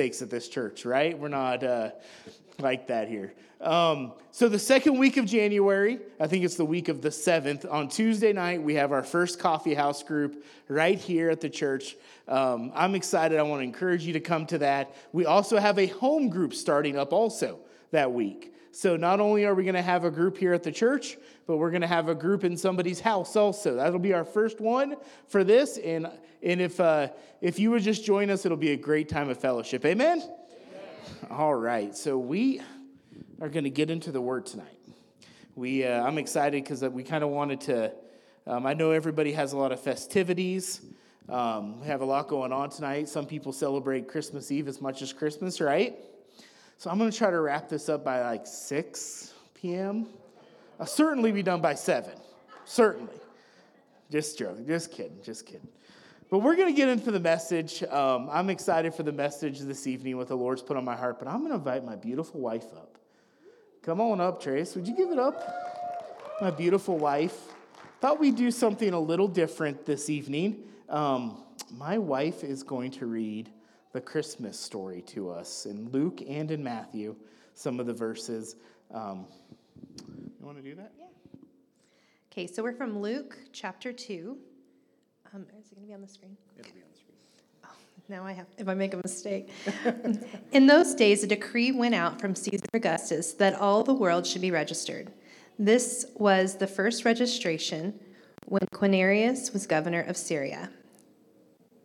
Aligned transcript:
takes 0.00 0.22
at 0.22 0.30
this 0.30 0.48
church, 0.48 0.86
right? 0.86 1.18
We're 1.18 1.28
not 1.28 1.62
uh, 1.62 1.90
like 2.58 2.86
that 2.86 3.06
here. 3.06 3.34
Um, 3.60 4.14
so 4.30 4.48
the 4.48 4.58
second 4.58 4.96
week 4.96 5.18
of 5.18 5.26
January, 5.26 5.98
I 6.18 6.26
think 6.26 6.42
it's 6.42 6.54
the 6.54 6.64
week 6.64 6.88
of 6.88 7.02
the 7.02 7.10
seventh. 7.10 7.66
On 7.68 7.86
Tuesday 7.86 8.32
night, 8.32 8.62
we 8.62 8.76
have 8.76 8.92
our 8.92 9.02
first 9.02 9.38
coffee 9.38 9.74
house 9.74 10.02
group 10.02 10.42
right 10.68 10.98
here 10.98 11.28
at 11.28 11.42
the 11.42 11.50
church. 11.50 11.96
Um, 12.26 12.72
I'm 12.74 12.94
excited. 12.94 13.38
I 13.38 13.42
want 13.42 13.60
to 13.60 13.64
encourage 13.64 14.04
you 14.04 14.14
to 14.14 14.20
come 14.20 14.46
to 14.46 14.58
that. 14.58 14.94
We 15.12 15.26
also 15.26 15.58
have 15.58 15.78
a 15.78 15.88
home 15.88 16.30
group 16.30 16.54
starting 16.54 16.96
up 16.96 17.12
also 17.12 17.58
that 17.90 18.10
week. 18.10 18.54
So 18.72 18.96
not 18.96 19.20
only 19.20 19.44
are 19.44 19.54
we 19.54 19.64
going 19.64 19.74
to 19.74 19.82
have 19.82 20.04
a 20.04 20.10
group 20.10 20.38
here 20.38 20.52
at 20.52 20.62
the 20.62 20.70
church, 20.70 21.16
but 21.46 21.56
we're 21.56 21.70
going 21.70 21.80
to 21.80 21.88
have 21.88 22.08
a 22.08 22.14
group 22.14 22.44
in 22.44 22.56
somebody's 22.56 23.00
house 23.00 23.34
also. 23.34 23.74
That'll 23.74 23.98
be 23.98 24.12
our 24.12 24.24
first 24.24 24.60
one 24.60 24.96
for 25.26 25.42
this. 25.42 25.78
And 25.78 26.08
and 26.42 26.60
if 26.60 26.78
uh, 26.80 27.08
if 27.40 27.58
you 27.58 27.70
would 27.72 27.82
just 27.82 28.04
join 28.04 28.30
us, 28.30 28.46
it'll 28.46 28.56
be 28.56 28.70
a 28.70 28.76
great 28.76 29.08
time 29.08 29.28
of 29.28 29.38
fellowship. 29.38 29.84
Amen. 29.84 30.22
Amen. 30.22 30.32
All 31.30 31.54
right. 31.54 31.96
So 31.96 32.16
we 32.16 32.60
are 33.40 33.48
going 33.48 33.64
to 33.64 33.70
get 33.70 33.90
into 33.90 34.12
the 34.12 34.20
word 34.20 34.46
tonight. 34.46 34.78
We 35.56 35.84
uh, 35.84 36.06
I'm 36.06 36.18
excited 36.18 36.62
because 36.62 36.82
we 36.82 37.02
kind 37.02 37.24
of 37.24 37.30
wanted 37.30 37.60
to. 37.62 37.92
Um, 38.46 38.66
I 38.66 38.74
know 38.74 38.92
everybody 38.92 39.32
has 39.32 39.52
a 39.52 39.56
lot 39.56 39.72
of 39.72 39.80
festivities. 39.80 40.80
Um, 41.28 41.80
we 41.80 41.86
have 41.86 42.00
a 42.00 42.04
lot 42.04 42.28
going 42.28 42.52
on 42.52 42.70
tonight. 42.70 43.08
Some 43.08 43.26
people 43.26 43.52
celebrate 43.52 44.08
Christmas 44.08 44.50
Eve 44.50 44.66
as 44.66 44.80
much 44.80 45.02
as 45.02 45.12
Christmas, 45.12 45.60
right? 45.60 45.96
So 46.80 46.88
I'm 46.88 46.96
going 46.96 47.10
to 47.10 47.18
try 47.18 47.30
to 47.30 47.38
wrap 47.38 47.68
this 47.68 47.90
up 47.90 48.02
by 48.02 48.22
like 48.22 48.46
6 48.46 49.34
p.m. 49.52 50.06
I'll 50.78 50.86
certainly 50.86 51.30
be 51.30 51.42
done 51.42 51.60
by 51.60 51.74
7. 51.74 52.10
Certainly. 52.64 53.12
Just 54.10 54.38
joking. 54.38 54.66
Just 54.66 54.90
kidding. 54.90 55.18
Just 55.22 55.44
kidding. 55.44 55.68
But 56.30 56.38
we're 56.38 56.56
going 56.56 56.68
to 56.68 56.74
get 56.74 56.88
into 56.88 57.10
the 57.10 57.20
message. 57.20 57.82
Um, 57.82 58.30
I'm 58.32 58.48
excited 58.48 58.94
for 58.94 59.02
the 59.02 59.12
message 59.12 59.60
this 59.60 59.86
evening, 59.86 60.16
what 60.16 60.28
the 60.28 60.38
Lord's 60.38 60.62
put 60.62 60.78
on 60.78 60.86
my 60.86 60.96
heart. 60.96 61.18
But 61.18 61.28
I'm 61.28 61.40
going 61.40 61.50
to 61.50 61.56
invite 61.56 61.84
my 61.84 61.96
beautiful 61.96 62.40
wife 62.40 62.72
up. 62.74 62.96
Come 63.82 64.00
on 64.00 64.18
up, 64.18 64.42
Trace. 64.42 64.74
Would 64.74 64.88
you 64.88 64.96
give 64.96 65.10
it 65.10 65.18
up? 65.18 65.38
My 66.40 66.50
beautiful 66.50 66.96
wife. 66.96 67.38
Thought 68.00 68.18
we'd 68.18 68.36
do 68.36 68.50
something 68.50 68.94
a 68.94 69.00
little 69.00 69.28
different 69.28 69.84
this 69.84 70.08
evening. 70.08 70.62
Um, 70.88 71.42
my 71.76 71.98
wife 71.98 72.42
is 72.42 72.62
going 72.62 72.92
to 72.92 73.04
read 73.04 73.50
the 73.92 74.00
Christmas 74.00 74.58
story 74.58 75.02
to 75.02 75.30
us 75.30 75.66
in 75.66 75.90
Luke 75.90 76.22
and 76.28 76.50
in 76.50 76.62
Matthew, 76.62 77.16
some 77.54 77.80
of 77.80 77.86
the 77.86 77.92
verses. 77.92 78.56
Um, 78.92 79.26
you 80.06 80.46
want 80.46 80.56
to 80.58 80.62
do 80.62 80.74
that? 80.76 80.92
Yeah. 80.98 81.06
Okay, 82.32 82.46
so 82.46 82.62
we're 82.62 82.72
from 82.72 83.00
Luke 83.00 83.36
chapter 83.52 83.92
2. 83.92 84.36
Um, 85.34 85.46
is 85.58 85.72
it 85.72 85.74
going 85.74 85.82
to 85.82 85.88
be 85.88 85.94
on 85.94 86.00
the 86.00 86.08
screen? 86.08 86.36
It'll 86.58 86.72
be 86.72 86.80
on 86.80 86.88
the 86.92 86.98
screen. 86.98 87.16
Oh, 87.64 87.68
now 88.08 88.24
I 88.24 88.32
have, 88.32 88.46
if 88.58 88.68
I 88.68 88.74
make 88.74 88.94
a 88.94 88.98
mistake. 88.98 89.50
in 90.52 90.66
those 90.66 90.94
days, 90.94 91.24
a 91.24 91.26
decree 91.26 91.72
went 91.72 91.94
out 91.94 92.20
from 92.20 92.34
Caesar 92.34 92.66
Augustus 92.72 93.32
that 93.34 93.54
all 93.54 93.82
the 93.82 93.94
world 93.94 94.26
should 94.26 94.42
be 94.42 94.50
registered. 94.50 95.10
This 95.58 96.06
was 96.14 96.56
the 96.56 96.66
first 96.66 97.04
registration 97.04 97.98
when 98.46 98.62
Quirinius 98.72 99.52
was 99.52 99.66
governor 99.66 100.02
of 100.02 100.16
Syria 100.16 100.70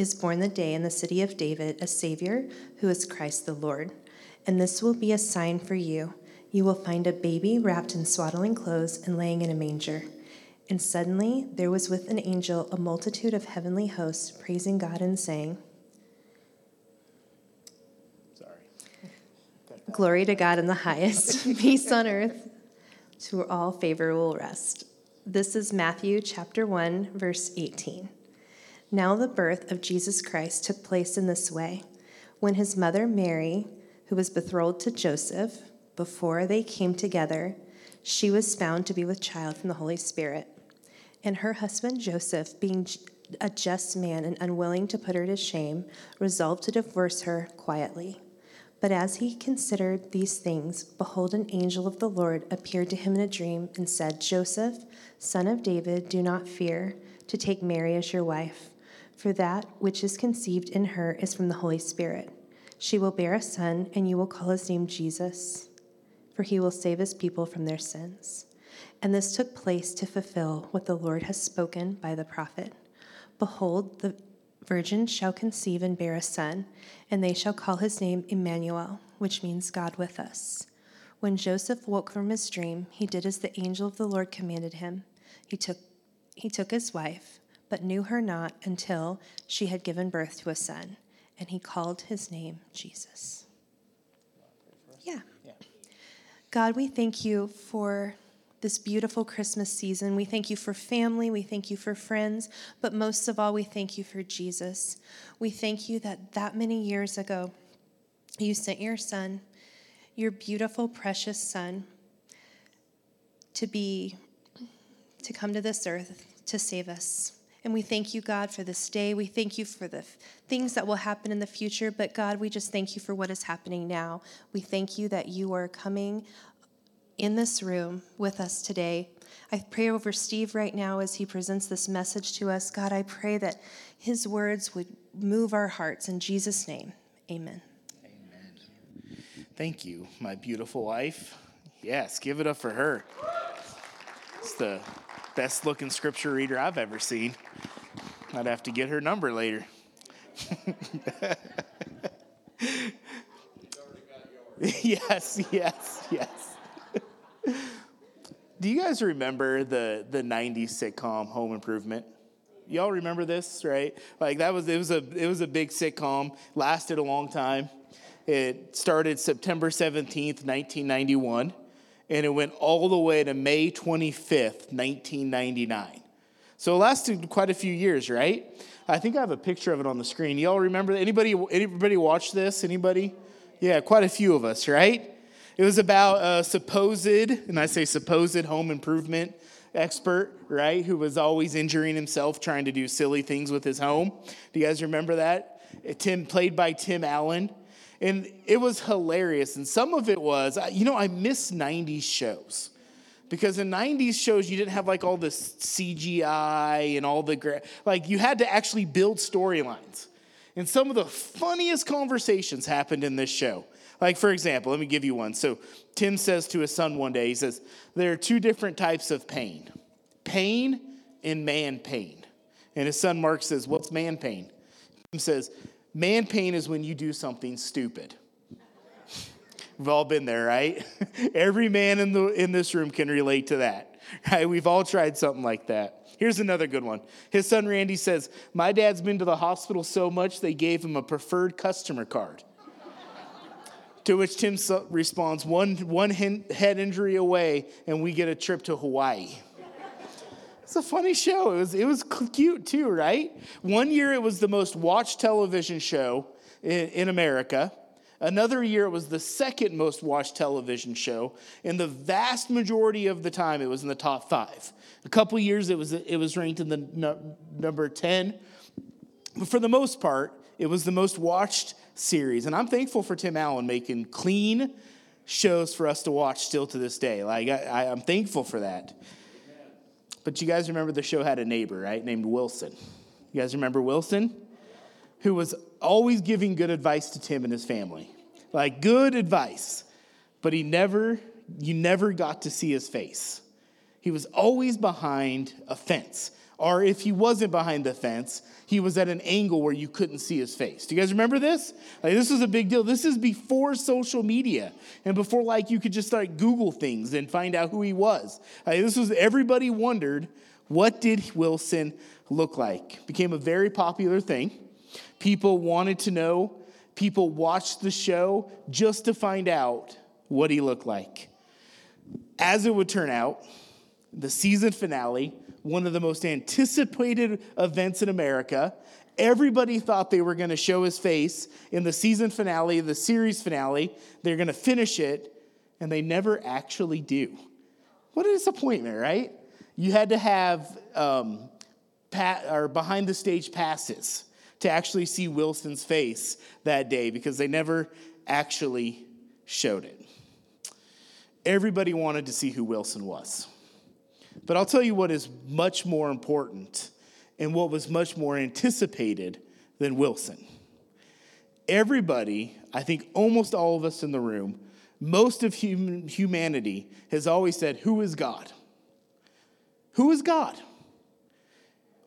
is 0.00 0.14
born 0.14 0.40
the 0.40 0.48
day 0.48 0.72
in 0.72 0.82
the 0.82 0.90
city 0.90 1.20
of 1.20 1.36
David 1.36 1.76
a 1.82 1.86
Savior 1.86 2.48
who 2.78 2.88
is 2.88 3.04
Christ 3.04 3.44
the 3.44 3.52
Lord. 3.52 3.92
And 4.46 4.58
this 4.58 4.82
will 4.82 4.94
be 4.94 5.12
a 5.12 5.18
sign 5.18 5.58
for 5.58 5.74
you. 5.74 6.14
You 6.50 6.64
will 6.64 6.74
find 6.74 7.06
a 7.06 7.12
baby 7.12 7.58
wrapped 7.58 7.94
in 7.94 8.06
swaddling 8.06 8.54
clothes 8.54 9.06
and 9.06 9.18
laying 9.18 9.42
in 9.42 9.50
a 9.50 9.54
manger. 9.54 10.04
And 10.70 10.80
suddenly 10.80 11.46
there 11.52 11.70
was 11.70 11.90
with 11.90 12.08
an 12.08 12.18
angel 12.18 12.68
a 12.72 12.78
multitude 12.78 13.34
of 13.34 13.44
heavenly 13.44 13.88
hosts 13.88 14.30
praising 14.30 14.78
God 14.78 15.02
and 15.02 15.18
saying, 15.18 15.58
Sorry. 18.34 19.10
Glory 19.92 20.24
to 20.24 20.34
God 20.34 20.58
in 20.58 20.66
the 20.66 20.74
highest, 20.74 21.44
peace 21.58 21.92
on 21.92 22.06
earth 22.06 22.48
to 23.20 23.46
all 23.48 23.70
favorable 23.70 24.34
rest. 24.34 24.84
This 25.26 25.54
is 25.54 25.74
Matthew 25.74 26.22
chapter 26.22 26.66
1, 26.66 27.10
verse 27.14 27.52
18. 27.56 28.08
Now, 28.92 29.14
the 29.14 29.28
birth 29.28 29.70
of 29.70 29.80
Jesus 29.80 30.20
Christ 30.20 30.64
took 30.64 30.82
place 30.82 31.16
in 31.16 31.28
this 31.28 31.52
way. 31.52 31.84
When 32.40 32.54
his 32.54 32.76
mother 32.76 33.06
Mary, 33.06 33.68
who 34.06 34.16
was 34.16 34.30
betrothed 34.30 34.80
to 34.80 34.90
Joseph, 34.90 35.58
before 35.94 36.44
they 36.44 36.64
came 36.64 36.96
together, 36.96 37.54
she 38.02 38.32
was 38.32 38.56
found 38.56 38.86
to 38.86 38.94
be 38.94 39.04
with 39.04 39.20
child 39.20 39.56
from 39.56 39.68
the 39.68 39.74
Holy 39.74 39.96
Spirit. 39.96 40.48
And 41.22 41.36
her 41.36 41.52
husband 41.52 42.00
Joseph, 42.00 42.58
being 42.58 42.84
a 43.40 43.48
just 43.48 43.96
man 43.96 44.24
and 44.24 44.36
unwilling 44.40 44.88
to 44.88 44.98
put 44.98 45.14
her 45.14 45.26
to 45.26 45.36
shame, 45.36 45.84
resolved 46.18 46.64
to 46.64 46.72
divorce 46.72 47.22
her 47.22 47.48
quietly. 47.56 48.20
But 48.80 48.90
as 48.90 49.16
he 49.16 49.36
considered 49.36 50.10
these 50.10 50.38
things, 50.38 50.82
behold, 50.82 51.32
an 51.32 51.46
angel 51.52 51.86
of 51.86 52.00
the 52.00 52.08
Lord 52.08 52.44
appeared 52.50 52.90
to 52.90 52.96
him 52.96 53.14
in 53.14 53.20
a 53.20 53.28
dream 53.28 53.68
and 53.76 53.88
said, 53.88 54.20
Joseph, 54.20 54.78
son 55.20 55.46
of 55.46 55.62
David, 55.62 56.08
do 56.08 56.24
not 56.24 56.48
fear 56.48 56.96
to 57.28 57.36
take 57.36 57.62
Mary 57.62 57.94
as 57.94 58.12
your 58.12 58.24
wife 58.24 58.69
for 59.20 59.34
that 59.34 59.66
which 59.80 60.02
is 60.02 60.16
conceived 60.16 60.70
in 60.70 60.82
her 60.82 61.12
is 61.20 61.34
from 61.34 61.48
the 61.48 61.56
Holy 61.56 61.78
Spirit. 61.78 62.30
She 62.78 62.98
will 62.98 63.10
bear 63.10 63.34
a 63.34 63.42
son, 63.42 63.90
and 63.94 64.08
you 64.08 64.16
will 64.16 64.26
call 64.26 64.48
his 64.48 64.70
name 64.70 64.86
Jesus, 64.86 65.68
for 66.34 66.42
he 66.42 66.58
will 66.58 66.70
save 66.70 66.98
his 66.98 67.12
people 67.12 67.44
from 67.44 67.66
their 67.66 67.76
sins. 67.76 68.46
And 69.02 69.14
this 69.14 69.36
took 69.36 69.54
place 69.54 69.92
to 69.92 70.06
fulfill 70.06 70.68
what 70.70 70.86
the 70.86 70.96
Lord 70.96 71.24
has 71.24 71.40
spoken 71.40 71.94
by 71.94 72.14
the 72.14 72.24
prophet 72.24 72.72
Behold, 73.38 74.00
the 74.00 74.14
virgin 74.66 75.06
shall 75.06 75.32
conceive 75.34 75.82
and 75.82 75.98
bear 75.98 76.14
a 76.14 76.22
son, 76.22 76.64
and 77.10 77.22
they 77.22 77.34
shall 77.34 77.52
call 77.52 77.76
his 77.76 78.00
name 78.00 78.24
Emmanuel, 78.28 79.00
which 79.18 79.42
means 79.42 79.70
God 79.70 79.96
with 79.96 80.18
us. 80.18 80.66
When 81.20 81.36
Joseph 81.36 81.86
woke 81.86 82.10
from 82.10 82.30
his 82.30 82.48
dream, 82.48 82.86
he 82.90 83.06
did 83.06 83.26
as 83.26 83.38
the 83.38 83.58
angel 83.60 83.86
of 83.86 83.96
the 83.98 84.08
Lord 84.08 84.30
commanded 84.30 84.74
him. 84.74 85.04
He 85.46 85.58
took, 85.58 85.78
he 86.34 86.48
took 86.48 86.70
his 86.70 86.94
wife 86.94 87.39
but 87.70 87.82
knew 87.82 88.02
her 88.02 88.20
not 88.20 88.52
until 88.64 89.18
she 89.46 89.66
had 89.66 89.82
given 89.82 90.10
birth 90.10 90.38
to 90.40 90.50
a 90.50 90.54
son, 90.54 90.98
and 91.38 91.48
he 91.48 91.58
called 91.58 92.02
his 92.02 92.30
name 92.30 92.58
Jesus. 92.74 93.46
Yeah. 95.02 95.20
yeah. 95.46 95.52
God, 96.50 96.76
we 96.76 96.88
thank 96.88 97.24
you 97.24 97.46
for 97.46 98.16
this 98.60 98.76
beautiful 98.76 99.24
Christmas 99.24 99.72
season. 99.72 100.16
We 100.16 100.24
thank 100.24 100.50
you 100.50 100.56
for 100.56 100.74
family. 100.74 101.30
We 101.30 101.42
thank 101.42 101.70
you 101.70 101.76
for 101.76 101.94
friends. 101.94 102.50
But 102.80 102.92
most 102.92 103.28
of 103.28 103.38
all, 103.38 103.54
we 103.54 103.62
thank 103.62 103.96
you 103.96 104.04
for 104.04 104.22
Jesus. 104.22 104.98
We 105.38 105.48
thank 105.48 105.88
you 105.88 105.98
that 106.00 106.32
that 106.32 106.56
many 106.56 106.82
years 106.82 107.16
ago, 107.16 107.52
you 108.38 108.52
sent 108.52 108.80
your 108.80 108.96
son, 108.96 109.40
your 110.14 110.30
beautiful, 110.30 110.88
precious 110.88 111.42
son, 111.42 111.84
to 113.54 113.66
be, 113.66 114.16
to 115.22 115.32
come 115.32 115.54
to 115.54 115.60
this 115.60 115.86
earth 115.86 116.26
to 116.46 116.58
save 116.58 116.88
us. 116.88 117.39
And 117.62 117.74
we 117.74 117.82
thank 117.82 118.14
you, 118.14 118.20
God, 118.20 118.50
for 118.50 118.62
this 118.64 118.88
day. 118.88 119.12
We 119.12 119.26
thank 119.26 119.58
you 119.58 119.64
for 119.64 119.86
the 119.86 120.02
things 120.48 120.74
that 120.74 120.86
will 120.86 120.96
happen 120.96 121.30
in 121.30 121.40
the 121.40 121.46
future. 121.46 121.90
But 121.90 122.14
God, 122.14 122.40
we 122.40 122.48
just 122.48 122.72
thank 122.72 122.96
you 122.96 123.02
for 123.02 123.14
what 123.14 123.30
is 123.30 123.42
happening 123.42 123.86
now. 123.86 124.22
We 124.52 124.60
thank 124.60 124.96
you 124.96 125.08
that 125.08 125.28
you 125.28 125.52
are 125.52 125.68
coming 125.68 126.24
in 127.18 127.36
this 127.36 127.62
room 127.62 128.02
with 128.16 128.40
us 128.40 128.62
today. 128.62 129.10
I 129.52 129.62
pray 129.70 129.90
over 129.90 130.10
Steve 130.10 130.54
right 130.54 130.74
now 130.74 131.00
as 131.00 131.14
he 131.16 131.26
presents 131.26 131.66
this 131.66 131.88
message 131.88 132.38
to 132.38 132.48
us. 132.48 132.70
God, 132.70 132.92
I 132.92 133.02
pray 133.02 133.36
that 133.38 133.60
his 133.98 134.26
words 134.26 134.74
would 134.74 134.86
move 135.14 135.52
our 135.52 135.68
hearts. 135.68 136.08
In 136.08 136.18
Jesus' 136.18 136.66
name, 136.66 136.94
amen. 137.30 137.60
Amen. 138.04 139.22
Thank 139.54 139.84
you, 139.84 140.08
my 140.18 140.34
beautiful 140.34 140.84
wife. 140.84 141.36
Yes, 141.82 142.18
give 142.18 142.40
it 142.40 142.46
up 142.46 142.56
for 142.56 142.70
her. 142.70 143.04
It's 144.38 144.54
the 144.54 144.80
Best 145.34 145.64
looking 145.64 145.90
scripture 145.90 146.32
reader 146.32 146.58
I've 146.58 146.78
ever 146.78 146.98
seen. 146.98 147.34
I'd 148.34 148.46
have 148.46 148.62
to 148.64 148.72
get 148.72 148.88
her 148.88 149.00
number 149.00 149.32
later. 149.32 149.66
yes, 154.60 155.40
yes, 155.50 156.08
yes. 156.10 156.56
Do 158.60 158.68
you 158.68 158.82
guys 158.82 159.00
remember 159.00 159.64
the, 159.64 160.04
the 160.10 160.22
90s 160.22 160.70
sitcom 160.70 161.28
Home 161.28 161.54
Improvement? 161.54 162.04
Y'all 162.68 162.92
remember 162.92 163.24
this, 163.24 163.64
right? 163.64 163.96
Like 164.20 164.38
that 164.38 164.52
was 164.54 164.68
it 164.68 164.76
was 164.78 164.90
a 164.90 164.98
it 165.16 165.26
was 165.26 165.40
a 165.40 165.46
big 165.46 165.70
sitcom, 165.70 166.36
lasted 166.54 166.98
a 166.98 167.02
long 167.02 167.28
time. 167.28 167.68
It 168.26 168.76
started 168.76 169.18
September 169.18 169.70
17th, 169.70 170.44
1991, 170.44 171.52
and 172.10 172.26
it 172.26 172.28
went 172.28 172.52
all 172.58 172.88
the 172.88 172.98
way 172.98 173.24
to 173.24 173.32
May 173.32 173.70
25th, 173.70 174.72
1999. 174.72 176.02
So 176.56 176.74
it 176.74 176.78
lasted 176.78 177.30
quite 177.30 177.48
a 177.48 177.54
few 177.54 177.72
years, 177.72 178.10
right? 178.10 178.44
I 178.86 178.98
think 178.98 179.16
I 179.16 179.20
have 179.20 179.30
a 179.30 179.36
picture 179.36 179.72
of 179.72 179.80
it 179.80 179.86
on 179.86 179.96
the 179.96 180.04
screen. 180.04 180.36
Y'all 180.36 180.60
remember 180.60 180.92
anybody 180.92 181.34
anybody 181.50 181.96
watch 181.96 182.32
this? 182.32 182.64
Anybody? 182.64 183.14
Yeah, 183.60 183.80
quite 183.80 184.04
a 184.04 184.08
few 184.08 184.34
of 184.34 184.44
us, 184.44 184.68
right? 184.68 185.10
It 185.56 185.64
was 185.64 185.78
about 185.78 186.22
a 186.22 186.42
supposed, 186.42 187.06
and 187.06 187.58
I 187.58 187.66
say 187.66 187.84
supposed 187.84 188.44
home 188.44 188.70
improvement 188.70 189.34
expert, 189.74 190.32
right, 190.48 190.84
who 190.84 190.96
was 190.96 191.16
always 191.16 191.54
injuring 191.54 191.94
himself 191.94 192.40
trying 192.40 192.64
to 192.64 192.72
do 192.72 192.88
silly 192.88 193.22
things 193.22 193.52
with 193.52 193.62
his 193.62 193.78
home. 193.78 194.12
Do 194.52 194.60
you 194.60 194.66
guys 194.66 194.82
remember 194.82 195.16
that? 195.16 195.62
Tim, 195.98 196.26
played 196.26 196.56
by 196.56 196.72
Tim 196.72 197.04
Allen. 197.04 197.50
And 198.00 198.30
it 198.46 198.56
was 198.56 198.80
hilarious. 198.80 199.56
And 199.56 199.68
some 199.68 199.94
of 199.94 200.08
it 200.08 200.20
was, 200.20 200.58
you 200.72 200.84
know, 200.84 200.96
I 200.96 201.08
miss 201.08 201.50
90s 201.50 202.02
shows. 202.02 202.70
Because 203.28 203.58
in 203.58 203.70
90s 203.70 204.14
shows, 204.14 204.50
you 204.50 204.56
didn't 204.56 204.72
have 204.72 204.88
like 204.88 205.04
all 205.04 205.16
this 205.16 205.54
CGI 205.60 206.96
and 206.96 207.06
all 207.06 207.22
the, 207.22 207.36
gra- 207.36 207.62
like, 207.84 208.08
you 208.08 208.18
had 208.18 208.38
to 208.38 208.52
actually 208.52 208.84
build 208.84 209.18
storylines. 209.18 210.06
And 210.56 210.68
some 210.68 210.90
of 210.90 210.96
the 210.96 211.04
funniest 211.04 211.86
conversations 211.86 212.66
happened 212.66 213.04
in 213.04 213.16
this 213.16 213.30
show. 213.30 213.64
Like, 214.00 214.16
for 214.16 214.30
example, 214.30 214.70
let 214.70 214.80
me 214.80 214.86
give 214.86 215.04
you 215.04 215.14
one. 215.14 215.34
So, 215.34 215.58
Tim 215.94 216.16
says 216.16 216.48
to 216.48 216.60
his 216.60 216.74
son 216.74 216.96
one 216.96 217.12
day, 217.12 217.28
he 217.28 217.34
says, 217.34 217.60
There 217.94 218.12
are 218.12 218.16
two 218.16 218.40
different 218.40 218.76
types 218.76 219.10
of 219.10 219.28
pain 219.28 219.70
pain 220.24 220.80
and 221.22 221.44
man 221.44 221.78
pain. 221.78 222.24
And 222.76 222.86
his 222.86 222.98
son 222.98 223.20
Mark 223.20 223.42
says, 223.42 223.68
What's 223.68 223.92
man 223.92 224.16
pain? 224.16 224.50
Tim 225.12 225.18
says, 225.18 225.50
Man 225.92 226.26
pain 226.26 226.54
is 226.54 226.68
when 226.68 226.84
you 226.84 226.94
do 226.94 227.12
something 227.12 227.56
stupid. 227.56 228.14
We've 229.78 229.88
all 229.88 230.04
been 230.04 230.26
there, 230.26 230.44
right? 230.44 230.84
Every 231.34 231.68
man 231.70 232.00
in, 232.00 232.12
the, 232.12 232.26
in 232.28 232.52
this 232.52 232.74
room 232.74 232.90
can 232.90 233.08
relate 233.08 233.46
to 233.46 233.56
that, 233.56 233.98
right? 234.30 234.48
We've 234.48 234.66
all 234.66 234.84
tried 234.84 235.16
something 235.16 235.42
like 235.42 235.68
that. 235.68 236.06
Here's 236.18 236.38
another 236.38 236.66
good 236.66 236.84
one. 236.84 237.00
His 237.30 237.48
son 237.48 237.66
Randy 237.66 237.96
says, 237.96 238.28
My 238.52 238.72
dad's 238.72 239.00
been 239.00 239.18
to 239.20 239.24
the 239.24 239.36
hospital 239.36 239.82
so 239.82 240.10
much 240.10 240.40
they 240.40 240.52
gave 240.52 240.84
him 240.84 240.96
a 240.96 241.02
preferred 241.02 241.56
customer 241.56 242.04
card. 242.04 242.44
To 244.04 244.16
which 244.16 244.36
Tim 244.36 244.56
responds, 244.90 245.46
one, 245.46 245.76
one 245.76 246.10
head 246.10 246.78
injury 246.78 247.16
away, 247.16 247.68
and 247.86 248.02
we 248.02 248.12
get 248.12 248.28
a 248.28 248.34
trip 248.34 248.62
to 248.62 248.76
Hawaii. 248.76 249.28
It's 250.70 250.76
a 250.76 250.82
funny 250.82 251.14
show. 251.14 251.50
It 251.50 251.56
was, 251.56 251.74
it 251.74 251.84
was 251.84 252.04
cute 252.32 252.64
too, 252.64 252.88
right? 252.90 253.32
One 253.62 253.90
year 253.90 254.12
it 254.12 254.22
was 254.22 254.38
the 254.38 254.46
most 254.46 254.76
watched 254.76 255.18
television 255.18 255.80
show 255.80 256.28
in, 256.62 256.90
in 256.90 257.08
America. 257.08 257.72
Another 258.20 258.62
year 258.62 258.84
it 258.84 258.90
was 258.90 259.08
the 259.08 259.18
second 259.18 259.76
most 259.76 260.04
watched 260.04 260.36
television 260.36 260.94
show. 260.94 261.34
And 261.64 261.80
the 261.80 261.88
vast 261.88 262.50
majority 262.50 263.08
of 263.08 263.24
the 263.24 263.32
time 263.32 263.60
it 263.60 263.66
was 263.66 263.82
in 263.82 263.88
the 263.88 263.96
top 263.96 264.30
five. 264.30 264.72
A 265.04 265.08
couple 265.08 265.40
years 265.40 265.70
it 265.70 265.76
was, 265.76 265.92
it 265.92 266.18
was 266.18 266.36
ranked 266.36 266.60
in 266.60 266.68
the 266.68 267.36
number 267.58 267.88
10. 267.88 268.38
But 269.38 269.48
for 269.48 269.58
the 269.58 269.68
most 269.68 270.00
part, 270.00 270.40
it 270.56 270.66
was 270.66 270.84
the 270.84 270.92
most 270.92 271.18
watched 271.18 271.74
series. 271.96 272.46
And 272.46 272.54
I'm 272.54 272.68
thankful 272.68 273.02
for 273.02 273.16
Tim 273.16 273.36
Allen 273.36 273.66
making 273.66 274.04
clean 274.04 274.70
shows 275.24 275.74
for 275.74 275.88
us 275.88 276.04
to 276.04 276.12
watch 276.12 276.44
still 276.44 276.68
to 276.68 276.78
this 276.78 276.96
day. 276.96 277.24
Like, 277.24 277.48
I, 277.48 277.86
am 277.86 278.02
thankful 278.02 278.44
for 278.44 278.60
that. 278.60 278.94
But 280.30 280.40
you 280.40 280.46
guys 280.46 280.68
remember 280.68 280.92
the 280.92 281.02
show 281.02 281.24
had 281.24 281.40
a 281.40 281.44
neighbor, 281.44 281.80
right, 281.80 282.04
named 282.04 282.24
Wilson. 282.24 282.72
You 283.32 283.40
guys 283.40 283.52
remember 283.52 283.82
Wilson? 283.82 284.32
Who 285.22 285.34
was 285.34 285.56
always 285.82 286.20
giving 286.20 286.54
good 286.54 286.70
advice 286.70 287.10
to 287.10 287.20
Tim 287.20 287.42
and 287.42 287.52
his 287.52 287.64
family. 287.64 288.08
Like, 288.52 288.80
good 288.80 289.16
advice. 289.16 289.82
But 290.40 290.52
he 290.52 290.62
never, 290.62 291.18
you 291.58 291.74
never 291.74 292.12
got 292.12 292.42
to 292.42 292.50
see 292.52 292.70
his 292.70 292.88
face. 292.88 293.40
He 294.00 294.12
was 294.12 294.24
always 294.26 294.76
behind 294.76 295.52
a 295.66 295.74
fence. 295.74 296.30
Or 296.60 296.84
if 296.84 297.00
he 297.00 297.10
wasn't 297.10 297.52
behind 297.52 297.84
the 297.84 297.94
fence, 297.94 298.42
he 298.66 298.80
was 298.80 298.98
at 298.98 299.08
an 299.08 299.22
angle 299.22 299.62
where 299.62 299.72
you 299.72 299.88
couldn't 299.88 300.18
see 300.18 300.36
his 300.36 300.54
face. 300.54 300.84
Do 300.84 300.94
you 300.94 301.00
guys 301.00 301.10
remember 301.10 301.38
this? 301.38 301.72
Like, 302.02 302.12
this 302.12 302.28
was 302.28 302.42
a 302.42 302.46
big 302.46 302.68
deal. 302.68 302.84
This 302.84 303.06
is 303.06 303.16
before 303.16 303.74
social 303.74 304.22
media 304.22 304.70
and 305.06 305.14
before 305.14 305.42
like 305.42 305.70
you 305.70 305.80
could 305.80 305.94
just 305.94 306.08
start 306.08 306.36
Google 306.36 306.70
things 306.70 307.14
and 307.14 307.30
find 307.30 307.54
out 307.54 307.70
who 307.70 307.80
he 307.80 307.94
was. 307.94 308.38
Like, 308.66 308.82
this 308.82 308.94
was 308.94 309.10
everybody 309.10 309.70
wondered 309.70 310.28
what 310.68 311.00
did 311.00 311.34
Wilson 311.34 311.94
look 312.28 312.58
like. 312.58 313.06
Became 313.06 313.32
a 313.32 313.38
very 313.38 313.70
popular 313.70 314.20
thing. 314.20 314.52
People 315.18 315.56
wanted 315.56 315.98
to 316.00 316.10
know. 316.10 316.54
People 316.94 317.30
watched 317.30 317.80
the 317.80 317.90
show 317.90 318.52
just 318.68 319.06
to 319.06 319.14
find 319.14 319.48
out 319.48 319.96
what 320.28 320.50
he 320.50 320.60
looked 320.60 320.86
like. 320.86 321.30
As 322.38 322.66
it 322.66 322.74
would 322.74 322.90
turn 322.90 323.08
out, 323.08 323.46
the 324.12 324.28
season 324.28 324.72
finale 324.72 325.32
one 325.62 325.86
of 325.86 325.92
the 325.92 326.00
most 326.00 326.24
anticipated 326.24 327.42
events 327.58 328.02
in 328.02 328.08
America. 328.08 328.74
Everybody 329.18 329.78
thought 329.78 330.10
they 330.10 330.22
were 330.22 330.34
going 330.34 330.50
to 330.50 330.56
show 330.56 330.84
his 330.84 330.98
face 330.98 331.48
in 331.70 331.84
the 331.84 331.92
season 331.92 332.30
finale, 332.30 332.80
the 332.80 332.94
series 332.94 333.42
finale. 333.42 333.94
They're 334.22 334.36
going 334.36 334.46
to 334.46 334.52
finish 334.52 334.98
it, 334.98 335.34
and 335.80 335.90
they 335.90 336.02
never 336.02 336.40
actually 336.44 337.00
do. 337.00 337.36
What 338.14 338.26
a 338.26 338.30
disappointment, 338.30 338.98
right? 338.98 339.32
You 339.76 339.92
had 339.92 340.10
to 340.10 340.18
have 340.18 340.78
um, 340.94 341.48
pat, 342.10 342.46
or 342.50 342.68
behind 342.68 343.06
the 343.06 343.14
stage 343.14 343.52
passes 343.52 344.24
to 344.60 344.70
actually 344.70 345.06
see 345.06 345.28
Wilson's 345.28 345.84
face 345.84 346.36
that 346.64 346.88
day 346.88 347.10
because 347.10 347.38
they 347.38 347.48
never 347.48 347.88
actually 348.26 349.04
showed 349.46 349.84
it. 349.84 350.00
Everybody 351.44 351.94
wanted 351.94 352.26
to 352.26 352.32
see 352.32 352.50
who 352.50 352.64
Wilson 352.64 353.04
was. 353.04 353.46
But 354.46 354.56
I'll 354.56 354.66
tell 354.66 354.82
you 354.82 354.94
what 354.94 355.10
is 355.10 355.28
much 355.46 355.84
more 355.84 356.10
important 356.10 356.90
and 357.38 357.54
what 357.54 357.70
was 357.70 357.88
much 357.88 358.16
more 358.16 358.36
anticipated 358.36 359.40
than 359.78 359.96
Wilson. 359.96 360.46
Everybody, 361.68 362.56
I 362.72 362.82
think 362.82 363.08
almost 363.14 363.54
all 363.54 363.76
of 363.76 363.84
us 363.84 364.02
in 364.02 364.12
the 364.12 364.20
room, 364.20 364.60
most 365.00 365.42
of 365.42 365.54
human, 365.54 366.08
humanity 366.08 366.90
has 367.10 367.26
always 367.26 367.56
said, 367.56 367.78
Who 367.78 368.00
is 368.02 368.14
God? 368.14 368.52
Who 369.92 370.10
is 370.10 370.22
God? 370.22 370.60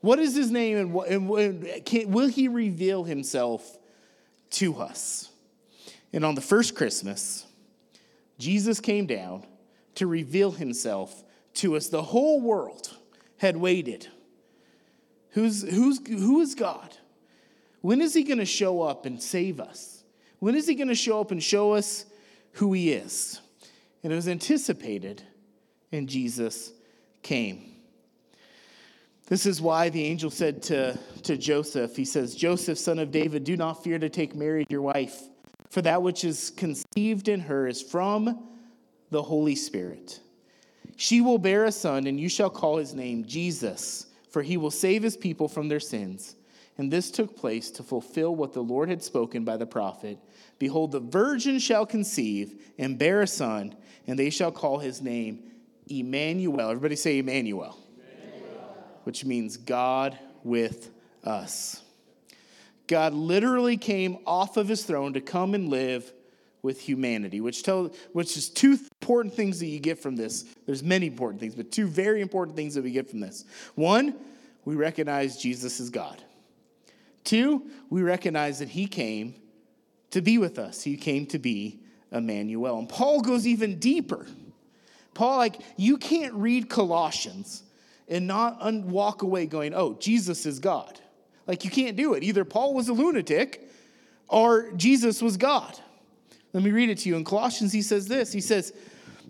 What 0.02 0.20
is 0.20 0.36
his 0.36 0.52
name 0.52 0.78
and, 0.78 0.94
what, 0.94 1.10
and 1.10 1.86
can, 1.86 2.12
will 2.12 2.28
he 2.28 2.48
reveal 2.48 3.04
himself 3.04 3.78
to 4.52 4.76
us? 4.78 5.30
And 6.12 6.24
on 6.24 6.36
the 6.36 6.42
first 6.42 6.76
Christmas, 6.76 7.46
Jesus 8.38 8.80
came 8.80 9.06
down 9.06 9.46
to 9.96 10.06
reveal 10.06 10.52
himself 10.52 11.24
to 11.56 11.76
us. 11.76 11.88
The 11.88 12.02
whole 12.02 12.42
world 12.42 12.98
had 13.38 13.58
waited. 13.58 14.08
Who's, 15.32 15.64
who's, 15.64 16.06
who 16.08 16.42
is 16.42 16.56
God? 16.56 16.96
When 17.82 18.02
is 18.02 18.14
he 18.14 18.24
going 18.24 18.40
to 18.40 18.46
show 18.46 18.82
up 18.82 19.06
and 19.06 19.22
save 19.22 19.60
us? 19.60 20.04
When 20.40 20.56
is 20.56 20.68
he 20.68 20.76
going 20.76 20.88
to 20.88 20.96
show 20.96 21.20
up 21.22 21.32
and 21.32 21.42
show 21.42 21.74
us 21.74 22.06
who 22.54 22.74
he 22.74 22.92
is? 22.92 23.42
And 24.04 24.12
it 24.12 24.16
was 24.16 24.28
anticipated, 24.28 25.24
and 25.92 26.08
Jesus 26.08 26.72
came. 27.22 27.74
This 29.28 29.46
is 29.46 29.62
why 29.62 29.90
the 29.90 30.04
angel 30.04 30.30
said 30.30 30.62
to, 30.64 31.00
to 31.24 31.38
Joseph, 31.38 31.96
He 31.96 32.06
says, 32.06 32.36
Joseph, 32.36 32.78
son 32.78 33.00
of 33.00 33.12
David, 33.12 33.44
do 33.44 33.56
not 33.56 33.84
fear 33.84 33.98
to 33.98 34.10
take 34.10 34.36
Mary, 34.36 34.66
your 34.70 34.82
wife, 34.82 35.22
for 35.70 35.82
that 35.82 36.02
which 36.02 36.24
is 36.24 36.52
conceived 36.52 37.30
in 37.30 37.40
her 37.40 37.66
is 37.66 37.82
from 37.82 38.48
the 39.10 39.24
Holy 39.24 39.56
Spirit. 39.56 40.20
She 40.96 41.22
will 41.22 41.38
bear 41.38 41.66
a 41.66 41.72
son, 41.72 42.08
and 42.08 42.20
you 42.20 42.30
shall 42.30 42.50
call 42.50 42.78
his 42.78 42.94
name 42.94 43.26
Jesus, 43.26 44.08
for 44.30 44.42
he 44.42 44.58
will 44.58 44.72
save 44.72 45.04
his 45.04 45.18
people 45.18 45.48
from 45.48 45.68
their 45.68 45.80
sins. 45.80 46.36
And 46.78 46.92
this 46.92 47.12
took 47.12 47.36
place 47.36 47.70
to 47.72 47.84
fulfill 47.84 48.36
what 48.36 48.54
the 48.54 48.64
Lord 48.64 48.90
had 48.90 49.04
spoken 49.04 49.44
by 49.44 49.58
the 49.58 49.66
prophet 49.66 50.18
Behold, 50.60 50.92
the 50.94 51.00
virgin 51.00 51.60
shall 51.60 51.86
conceive 51.86 52.62
and 52.78 52.98
bear 52.98 53.22
a 53.22 53.28
son, 53.28 53.76
and 54.08 54.18
they 54.18 54.30
shall 54.30 54.52
call 54.52 54.78
his 54.78 55.02
name 55.02 55.44
Emmanuel. 55.88 56.70
Everybody 56.70 56.96
say 56.96 57.18
Emmanuel, 57.18 57.78
Emmanuel. 57.98 58.78
which 59.04 59.26
means 59.26 59.58
God 59.58 60.18
with 60.44 60.92
us. 61.24 61.82
God 62.88 63.14
literally 63.14 63.76
came 63.76 64.20
off 64.26 64.56
of 64.56 64.68
his 64.68 64.84
throne 64.84 65.14
to 65.14 65.22
come 65.22 65.54
and 65.54 65.68
live 65.68 66.14
with 66.64 66.80
humanity, 66.80 67.42
which 67.42 67.62
tell 67.62 67.94
which 68.14 68.36
is 68.36 68.50
two 68.50 68.80
important 69.02 69.36
things 69.36 69.60
that 69.60 69.68
you 69.68 69.80
get 69.80 70.00
from 70.00 70.16
this. 70.16 70.44
There's 70.66 70.82
many 70.82 71.06
important 71.06 71.40
things, 71.40 71.54
but 71.54 71.72
two 71.72 71.88
very 71.88 72.22
important 72.22 72.56
things 72.56 72.74
that 72.74 72.84
we 72.84 72.92
get 72.92 73.10
from 73.10 73.20
this. 73.20 73.46
One, 73.76 74.16
we 74.66 74.76
recognize 74.76 75.38
Jesus 75.38 75.80
is 75.80 75.90
God. 75.90 76.24
Two, 77.24 77.70
we 77.90 78.02
recognize 78.02 78.60
that 78.60 78.70
he 78.70 78.88
came 78.88 79.36
to 80.12 80.22
be 80.22 80.38
with 80.38 80.58
us. 80.58 80.82
He 80.84 80.98
came 80.98 81.26
to 81.28 81.40
be 81.40 81.82
Emmanuel. 82.12 82.80
And 82.80 82.88
Paul 82.88 83.22
goes 83.22 83.46
even 83.46 83.80
deeper. 83.80 84.26
Paul, 85.14 85.38
like, 85.38 85.60
you 85.78 85.98
can't 85.98 86.34
read 86.34 86.70
Colossians 86.70 87.64
and 88.08 88.26
not 88.26 88.58
un- 88.60 88.90
walk 88.90 89.22
away 89.22 89.46
going, 89.46 89.74
oh, 89.74 89.96
Jesus 90.00 90.46
is 90.46 90.60
God. 90.60 91.00
Like, 91.46 91.66
you 91.66 91.72
can't 91.72 91.98
do 91.98 92.14
it. 92.14 92.24
Either 92.24 92.46
Paul 92.46 92.74
was 92.74 92.88
a 92.88 92.94
lunatic 92.94 93.70
or 94.28 94.72
Jesus 94.74 95.22
was 95.22 95.38
God. 95.38 95.78
Let 96.54 96.64
me 96.64 96.72
read 96.72 96.90
it 96.90 97.00
to 97.00 97.10
you. 97.10 97.16
In 97.16 97.24
Colossians, 97.24 97.74
he 97.74 97.82
says 97.82 98.08
this 98.08 98.32
He 98.32 98.42
says, 98.42 98.74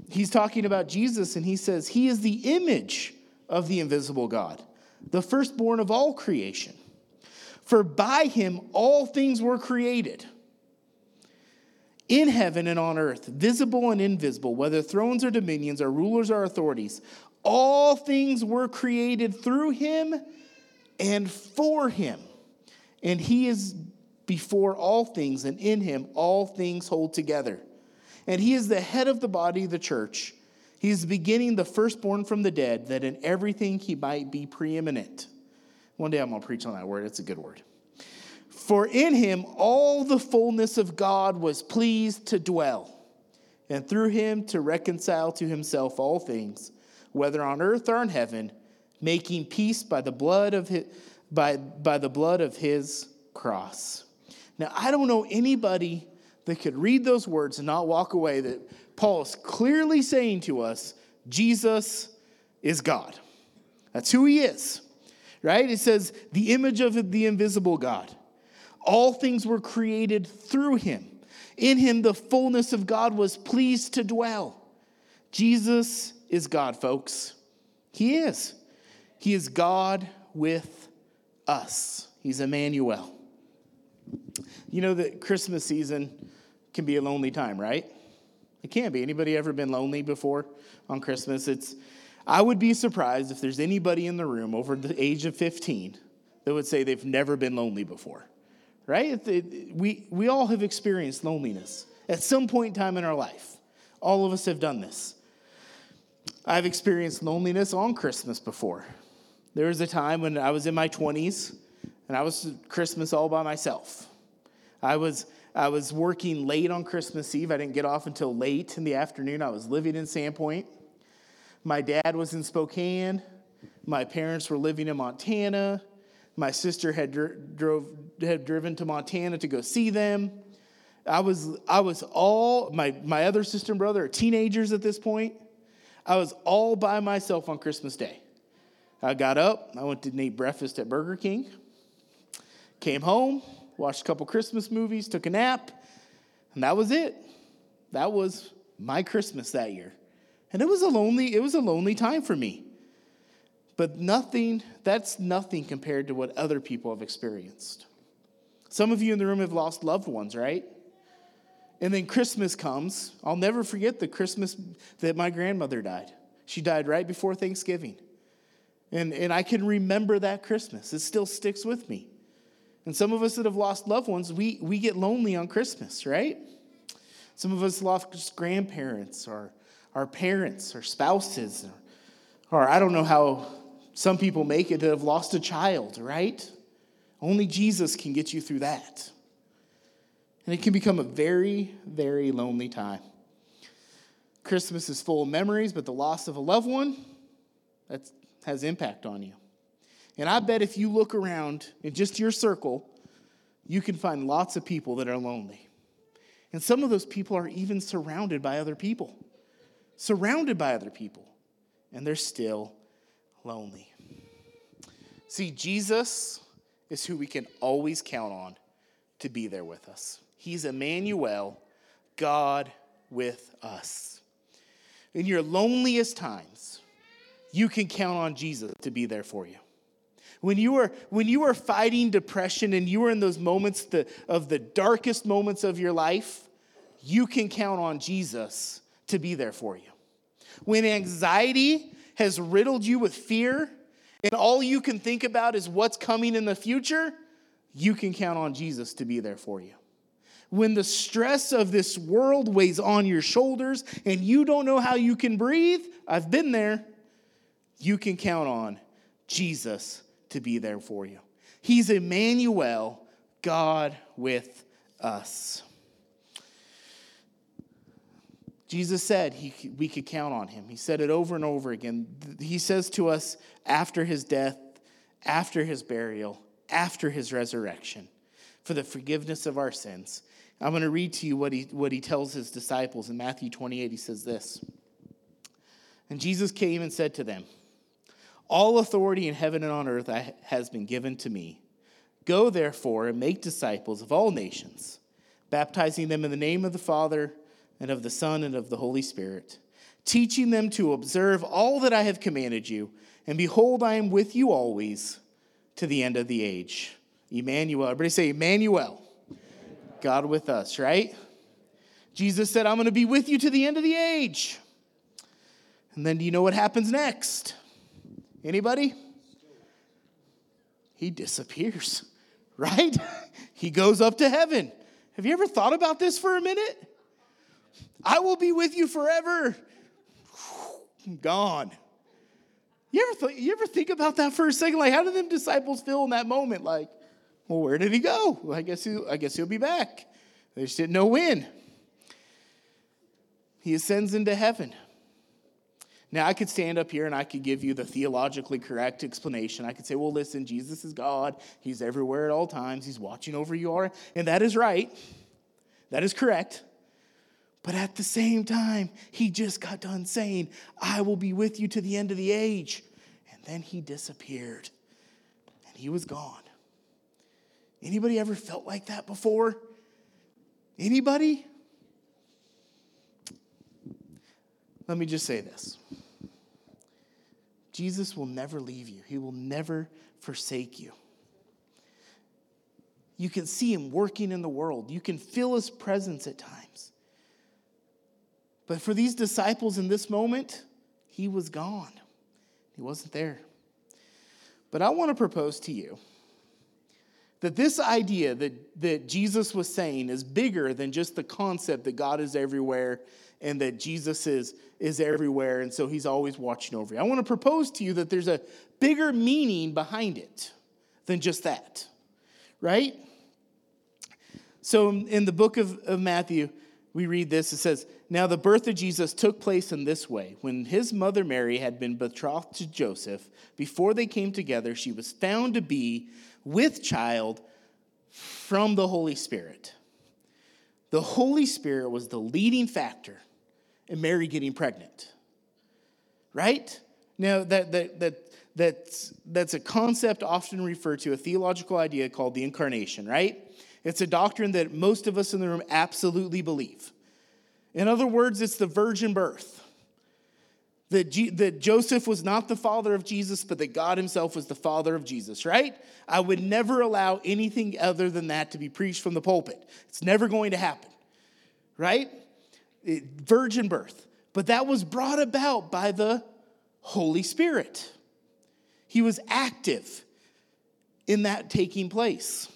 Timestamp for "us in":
223.64-225.26, 445.18-445.42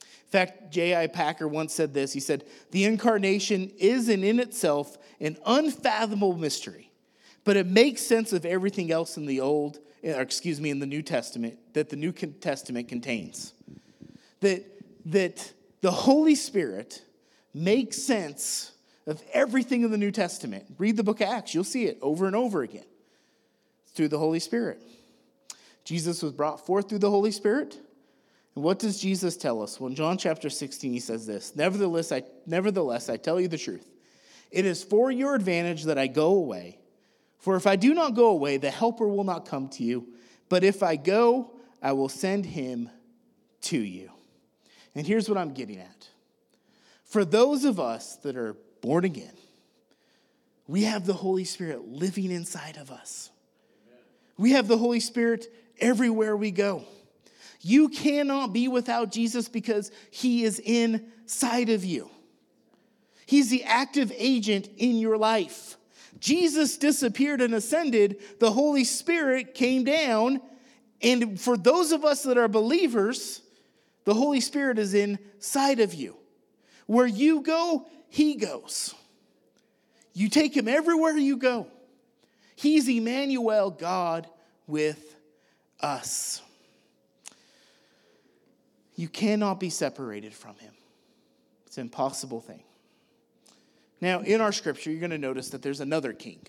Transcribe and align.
In 0.00 0.30
fact, 0.30 0.72
J.I. 0.72 1.08
Packer 1.08 1.46
once 1.46 1.74
said 1.74 1.92
this. 1.92 2.14
He 2.14 2.20
said, 2.20 2.44
The 2.70 2.86
incarnation 2.86 3.70
is 3.78 4.08
in, 4.08 4.24
in 4.24 4.40
itself 4.40 4.96
an 5.20 5.36
unfathomable 5.44 6.38
mystery, 6.38 6.90
but 7.44 7.56
it 7.56 7.66
makes 7.66 8.02
sense 8.02 8.32
of 8.32 8.44
everything 8.44 8.90
else 8.90 9.16
in 9.16 9.26
the 9.26 9.40
Old, 9.40 9.78
eh, 10.02 10.16
or 10.16 10.22
excuse 10.22 10.60
me, 10.60 10.70
in 10.70 10.78
the 10.78 10.86
New 10.86 11.02
Testament 11.02 11.58
that 11.74 11.90
the 11.90 11.96
New 11.96 12.12
Testament 12.12 12.88
contains. 12.88 13.52
That, 14.40 14.64
that 15.06 15.52
the 15.80 15.90
Holy 15.90 16.34
Spirit 16.34 17.04
makes 17.52 18.02
sense 18.02 18.72
of 19.06 19.22
everything 19.32 19.82
in 19.82 19.90
the 19.90 19.98
New 19.98 20.10
Testament. 20.10 20.64
Read 20.78 20.96
the 20.96 21.04
book 21.04 21.20
of 21.20 21.28
Acts, 21.28 21.54
you'll 21.54 21.64
see 21.64 21.84
it 21.84 21.98
over 22.00 22.26
and 22.26 22.34
over 22.34 22.62
again 22.62 22.84
through 23.94 24.08
the 24.08 24.18
Holy 24.18 24.40
Spirit. 24.40 24.82
Jesus 25.84 26.22
was 26.22 26.32
brought 26.32 26.64
forth 26.64 26.88
through 26.88 26.98
the 26.98 27.10
Holy 27.10 27.30
Spirit. 27.30 27.78
And 28.54 28.64
what 28.64 28.78
does 28.78 28.98
Jesus 28.98 29.36
tell 29.36 29.62
us? 29.62 29.78
Well, 29.78 29.88
in 29.88 29.94
John 29.94 30.16
chapter 30.16 30.48
16, 30.48 30.92
he 30.92 31.00
says 31.00 31.26
this 31.26 31.54
Nevertheless 31.54 32.12
I, 32.12 32.22
nevertheless, 32.46 33.08
I 33.08 33.16
tell 33.16 33.40
you 33.40 33.48
the 33.48 33.58
truth. 33.58 33.88
It 34.50 34.64
is 34.64 34.82
for 34.82 35.10
your 35.10 35.34
advantage 35.34 35.84
that 35.84 35.98
I 35.98 36.06
go 36.06 36.28
away. 36.28 36.78
For 37.44 37.56
if 37.56 37.66
I 37.66 37.76
do 37.76 37.92
not 37.92 38.14
go 38.14 38.28
away, 38.28 38.56
the 38.56 38.70
Helper 38.70 39.06
will 39.06 39.22
not 39.22 39.44
come 39.44 39.68
to 39.68 39.84
you. 39.84 40.08
But 40.48 40.64
if 40.64 40.82
I 40.82 40.96
go, 40.96 41.50
I 41.82 41.92
will 41.92 42.08
send 42.08 42.46
him 42.46 42.88
to 43.64 43.76
you. 43.76 44.10
And 44.94 45.06
here's 45.06 45.28
what 45.28 45.36
I'm 45.36 45.52
getting 45.52 45.76
at. 45.76 46.08
For 47.04 47.22
those 47.22 47.66
of 47.66 47.78
us 47.78 48.16
that 48.22 48.38
are 48.38 48.56
born 48.80 49.04
again, 49.04 49.34
we 50.66 50.84
have 50.84 51.04
the 51.04 51.12
Holy 51.12 51.44
Spirit 51.44 51.86
living 51.86 52.30
inside 52.30 52.78
of 52.78 52.90
us. 52.90 53.28
We 54.38 54.52
have 54.52 54.66
the 54.66 54.78
Holy 54.78 55.00
Spirit 55.00 55.44
everywhere 55.78 56.38
we 56.38 56.50
go. 56.50 56.84
You 57.60 57.90
cannot 57.90 58.54
be 58.54 58.68
without 58.68 59.12
Jesus 59.12 59.50
because 59.50 59.90
he 60.10 60.44
is 60.44 60.60
inside 60.60 61.68
of 61.68 61.84
you. 61.84 62.08
He's 63.26 63.50
the 63.50 63.64
active 63.64 64.10
agent 64.16 64.70
in 64.78 64.96
your 64.96 65.18
life. 65.18 65.76
Jesus 66.20 66.76
disappeared 66.76 67.40
and 67.40 67.54
ascended, 67.54 68.20
the 68.40 68.52
Holy 68.52 68.84
Spirit 68.84 69.54
came 69.54 69.84
down. 69.84 70.40
And 71.02 71.40
for 71.40 71.56
those 71.56 71.92
of 71.92 72.04
us 72.04 72.22
that 72.22 72.38
are 72.38 72.48
believers, 72.48 73.42
the 74.04 74.14
Holy 74.14 74.40
Spirit 74.40 74.78
is 74.78 74.94
inside 74.94 75.80
of 75.80 75.94
you. 75.94 76.16
Where 76.86 77.06
you 77.06 77.40
go, 77.40 77.86
He 78.08 78.36
goes. 78.36 78.94
You 80.12 80.28
take 80.28 80.56
Him 80.56 80.68
everywhere 80.68 81.16
you 81.16 81.36
go. 81.36 81.66
He's 82.56 82.88
Emmanuel, 82.88 83.70
God 83.70 84.28
with 84.66 85.16
us. 85.80 86.40
You 88.96 89.08
cannot 89.08 89.58
be 89.58 89.70
separated 89.70 90.32
from 90.32 90.56
him. 90.56 90.72
It's 91.66 91.78
an 91.78 91.82
impossible 91.82 92.40
thing. 92.40 92.62
Now, 94.04 94.20
in 94.20 94.42
our 94.42 94.52
scripture, 94.52 94.90
you're 94.90 95.00
going 95.00 95.12
to 95.12 95.18
notice 95.18 95.48
that 95.48 95.62
there's 95.62 95.80
another 95.80 96.12
king 96.12 96.46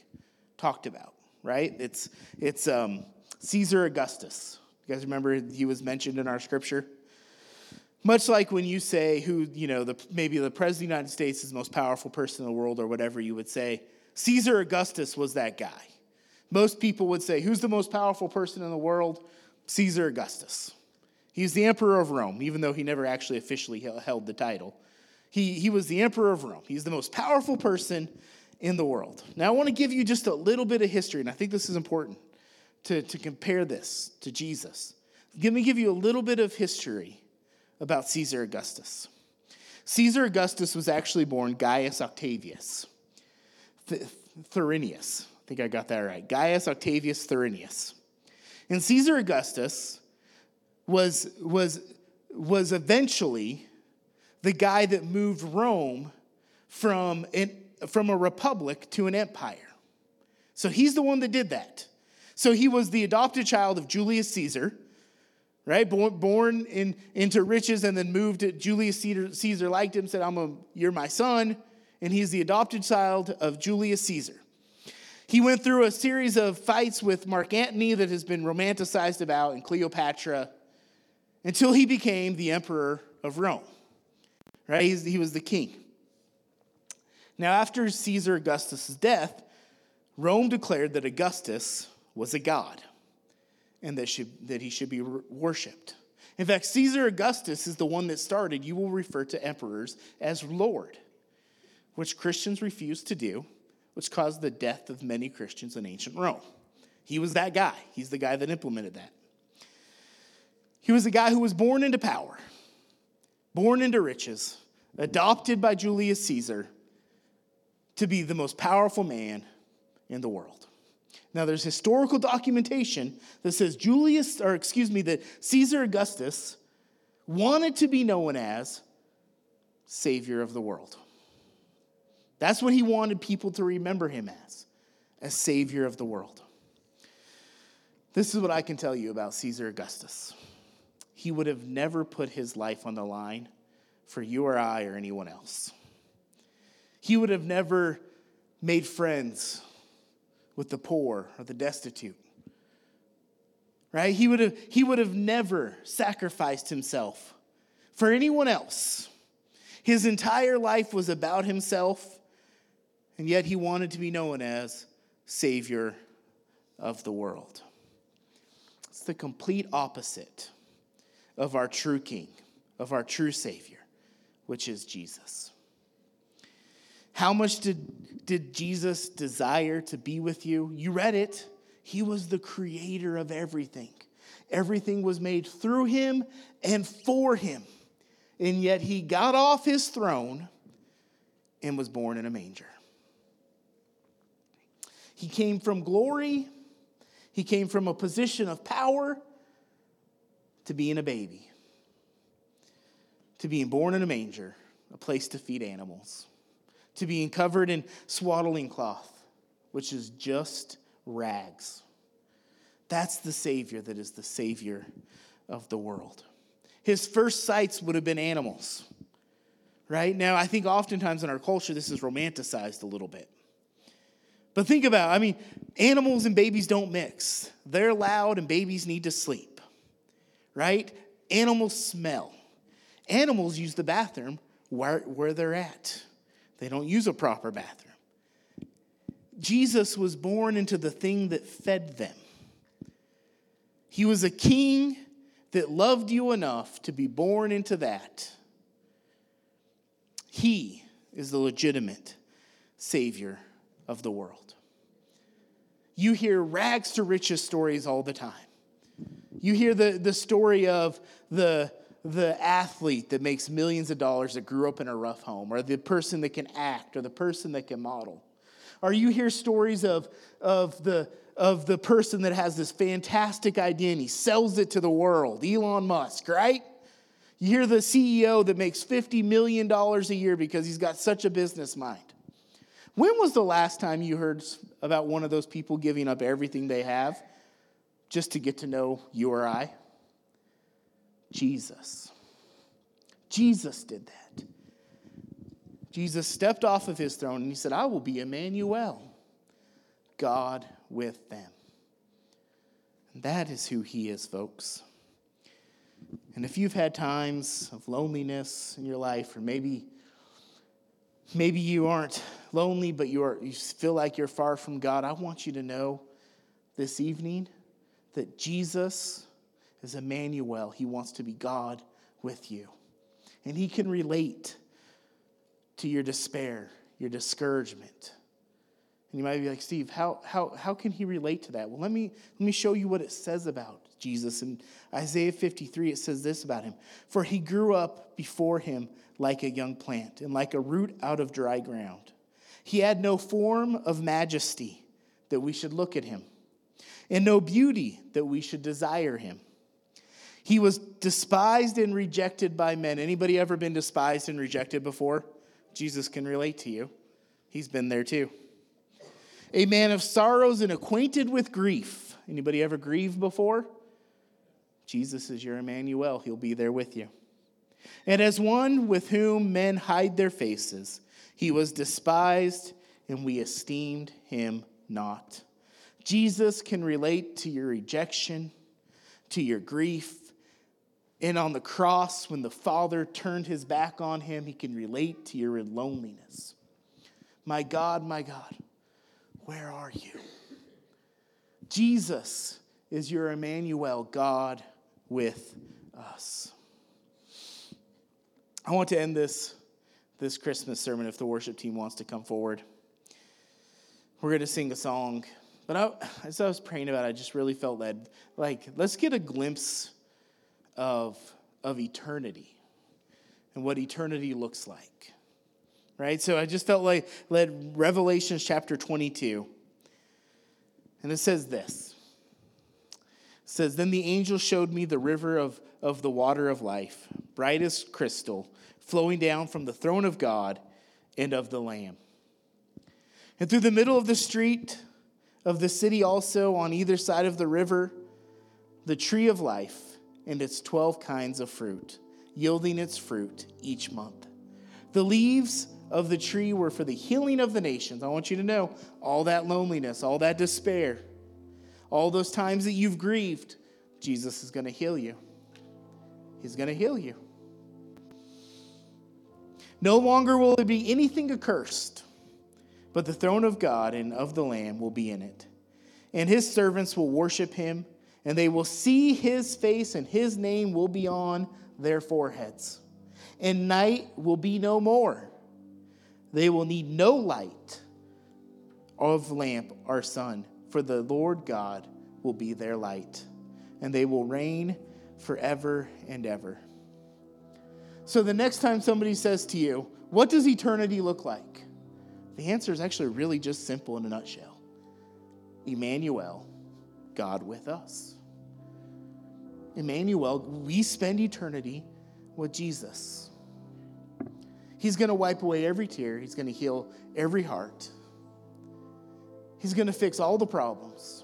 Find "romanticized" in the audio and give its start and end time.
78.43-79.21, 222.01-222.83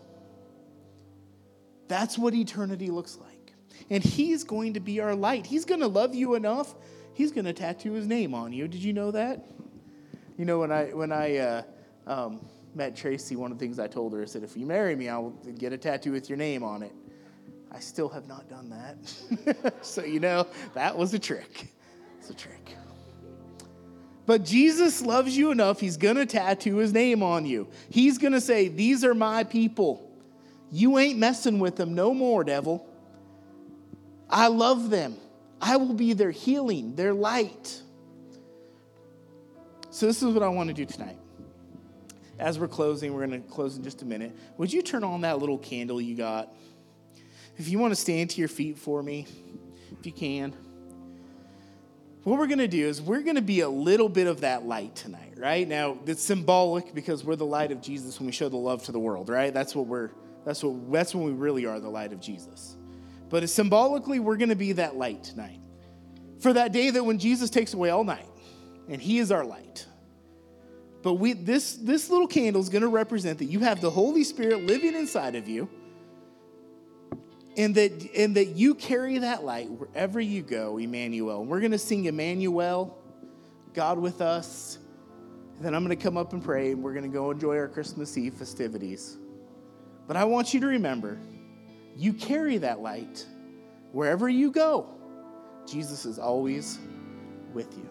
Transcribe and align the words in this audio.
That's 1.87 2.17
what 2.17 2.33
eternity 2.33 2.89
looks 2.89 3.17
like. 3.17 3.53
And 3.89 4.01
He's 4.01 4.45
going 4.45 4.75
to 4.75 4.79
be 4.79 5.01
our 5.01 5.13
light. 5.13 5.45
He's 5.45 5.65
going 5.65 5.81
to 5.81 5.87
love 5.87 6.15
you 6.15 6.35
enough, 6.35 6.73
He's 7.13 7.31
going 7.31 7.45
to 7.45 7.53
tattoo 7.53 7.93
His 7.93 8.07
name 8.07 8.33
on 8.33 8.53
you. 8.53 8.67
Did 8.67 8.83
you 8.83 8.93
know 8.93 9.11
that? 9.11 9.45
You 10.41 10.47
know, 10.47 10.57
when 10.57 10.71
I, 10.71 10.85
when 10.85 11.11
I, 11.11 11.37
uh, 11.37 11.61
um, 12.07 12.43
met 12.73 12.95
Tracy, 12.95 13.35
one 13.35 13.51
of 13.51 13.59
the 13.59 13.63
things 13.63 13.77
I 13.77 13.85
told 13.85 14.11
her, 14.13 14.23
I 14.23 14.25
said, 14.25 14.41
if 14.41 14.57
you 14.57 14.65
marry 14.65 14.95
me, 14.95 15.07
I'll 15.07 15.29
get 15.59 15.71
a 15.71 15.77
tattoo 15.77 16.13
with 16.13 16.29
your 16.29 16.37
name 16.39 16.63
on 16.63 16.81
it. 16.81 16.91
I 17.71 17.79
still 17.79 18.09
have 18.09 18.27
not 18.27 18.49
done 18.49 18.67
that. 18.71 19.75
so, 19.85 20.03
you 20.03 20.19
know, 20.19 20.47
that 20.73 20.97
was 20.97 21.13
a 21.13 21.19
trick. 21.19 21.67
It's 22.17 22.31
a 22.31 22.33
trick. 22.33 22.75
But 24.25 24.43
Jesus 24.43 25.03
loves 25.03 25.37
you 25.37 25.51
enough, 25.51 25.79
he's 25.79 25.95
to 25.95 26.25
tattoo 26.25 26.77
his 26.77 26.91
name 26.91 27.21
on 27.21 27.45
you. 27.45 27.67
He's 27.91 28.17
to 28.33 28.41
say, 28.41 28.67
These 28.67 29.05
are 29.05 29.13
my 29.13 29.43
people. 29.43 30.11
You 30.71 30.97
ain't 30.97 31.19
messing 31.19 31.59
with 31.59 31.75
them 31.75 31.93
no 31.93 32.15
more, 32.15 32.43
devil. 32.43 32.89
I 34.27 34.47
love 34.47 34.89
them. 34.89 35.17
I 35.61 35.77
will 35.77 35.93
be 35.93 36.13
their 36.13 36.31
healing, 36.31 36.95
their 36.95 37.13
light. 37.13 37.83
So, 39.93 40.05
this 40.05 40.23
is 40.23 40.33
what 40.33 40.41
I 40.41 40.47
want 40.47 40.69
to 40.69 40.73
do 40.73 40.85
tonight. 40.85 41.17
As 42.39 42.57
we're 42.57 42.69
closing, 42.69 43.13
we're 43.13 43.27
going 43.27 43.43
to 43.43 43.49
close 43.49 43.75
in 43.75 43.83
just 43.83 44.01
a 44.01 44.05
minute. 44.05 44.33
Would 44.57 44.71
you 44.71 44.81
turn 44.81 45.03
on 45.03 45.21
that 45.21 45.39
little 45.39 45.57
candle 45.57 45.99
you 45.99 46.15
got? 46.15 46.55
If 47.57 47.67
you 47.67 47.77
want 47.77 47.91
to 47.91 47.99
stand 47.99 48.29
to 48.31 48.39
your 48.39 48.47
feet 48.47 48.79
for 48.79 49.03
me, 49.03 49.27
if 49.99 50.05
you 50.05 50.13
can. 50.13 50.53
What 52.23 52.39
we're 52.39 52.47
going 52.47 52.59
to 52.59 52.69
do 52.69 52.87
is 52.87 53.01
we're 53.01 53.21
going 53.21 53.35
to 53.35 53.41
be 53.41 53.59
a 53.61 53.69
little 53.69 54.07
bit 54.07 54.27
of 54.27 54.41
that 54.41 54.65
light 54.65 54.95
tonight, 54.95 55.33
right? 55.35 55.67
Now, 55.67 55.97
it's 56.05 56.23
symbolic 56.23 56.93
because 56.93 57.25
we're 57.25 57.35
the 57.35 57.45
light 57.45 57.73
of 57.73 57.81
Jesus 57.81 58.17
when 58.17 58.27
we 58.27 58.31
show 58.31 58.47
the 58.47 58.57
love 58.57 58.83
to 58.83 58.93
the 58.93 58.99
world, 58.99 59.27
right? 59.27 59.53
That's 59.53 59.75
what 59.75 59.87
we're 59.87 60.11
that's 60.45 60.63
what 60.63 60.89
that's 60.89 61.13
when 61.13 61.25
we 61.25 61.33
really 61.33 61.65
are 61.65 61.81
the 61.81 61.89
light 61.89 62.13
of 62.13 62.21
Jesus. 62.21 62.77
But 63.27 63.47
symbolically, 63.49 64.19
we're 64.19 64.37
going 64.37 64.49
to 64.49 64.55
be 64.55 64.71
that 64.73 64.95
light 64.95 65.21
tonight. 65.25 65.59
For 66.39 66.53
that 66.53 66.71
day 66.71 66.91
that 66.91 67.03
when 67.03 67.19
Jesus 67.19 67.49
takes 67.49 67.73
away 67.73 67.89
all 67.89 68.05
night 68.05 68.25
and 68.91 69.01
he 69.01 69.19
is 69.19 69.31
our 69.31 69.45
light. 69.45 69.87
But 71.01 71.13
we 71.13 71.33
this 71.33 71.73
this 71.73 72.09
little 72.11 72.27
candle 72.27 72.61
is 72.61 72.69
going 72.69 72.83
to 72.83 72.89
represent 72.89 73.39
that 73.39 73.45
you 73.45 73.61
have 73.61 73.81
the 73.81 73.89
Holy 73.89 74.23
Spirit 74.23 74.65
living 74.65 74.93
inside 74.93 75.35
of 75.35 75.47
you 75.47 75.67
and 77.57 77.73
that 77.75 78.09
and 78.15 78.35
that 78.35 78.49
you 78.49 78.75
carry 78.75 79.17
that 79.19 79.43
light 79.43 79.71
wherever 79.71 80.19
you 80.19 80.43
go, 80.43 80.77
Emmanuel. 80.77 81.41
And 81.41 81.49
We're 81.49 81.61
going 81.61 81.71
to 81.71 81.79
sing 81.79 82.05
Emmanuel, 82.05 82.97
God 83.73 83.97
with 83.97 84.21
us. 84.21 84.77
And 85.55 85.65
then 85.65 85.73
I'm 85.73 85.85
going 85.85 85.97
to 85.97 86.03
come 86.03 86.17
up 86.17 86.33
and 86.33 86.43
pray, 86.43 86.71
and 86.71 86.83
we're 86.83 86.93
going 86.93 87.09
to 87.09 87.09
go 87.09 87.31
enjoy 87.31 87.55
our 87.57 87.67
Christmas 87.67 88.17
Eve 88.17 88.33
festivities. 88.33 89.17
But 90.07 90.17
I 90.17 90.25
want 90.25 90.53
you 90.53 90.59
to 90.59 90.67
remember 90.67 91.19
you 91.95 92.13
carry 92.13 92.57
that 92.57 92.81
light 92.81 93.25
wherever 93.91 94.27
you 94.27 94.51
go. 94.51 94.89
Jesus 95.65 96.05
is 96.05 96.19
always 96.19 96.79
with 97.53 97.77
you. 97.77 97.90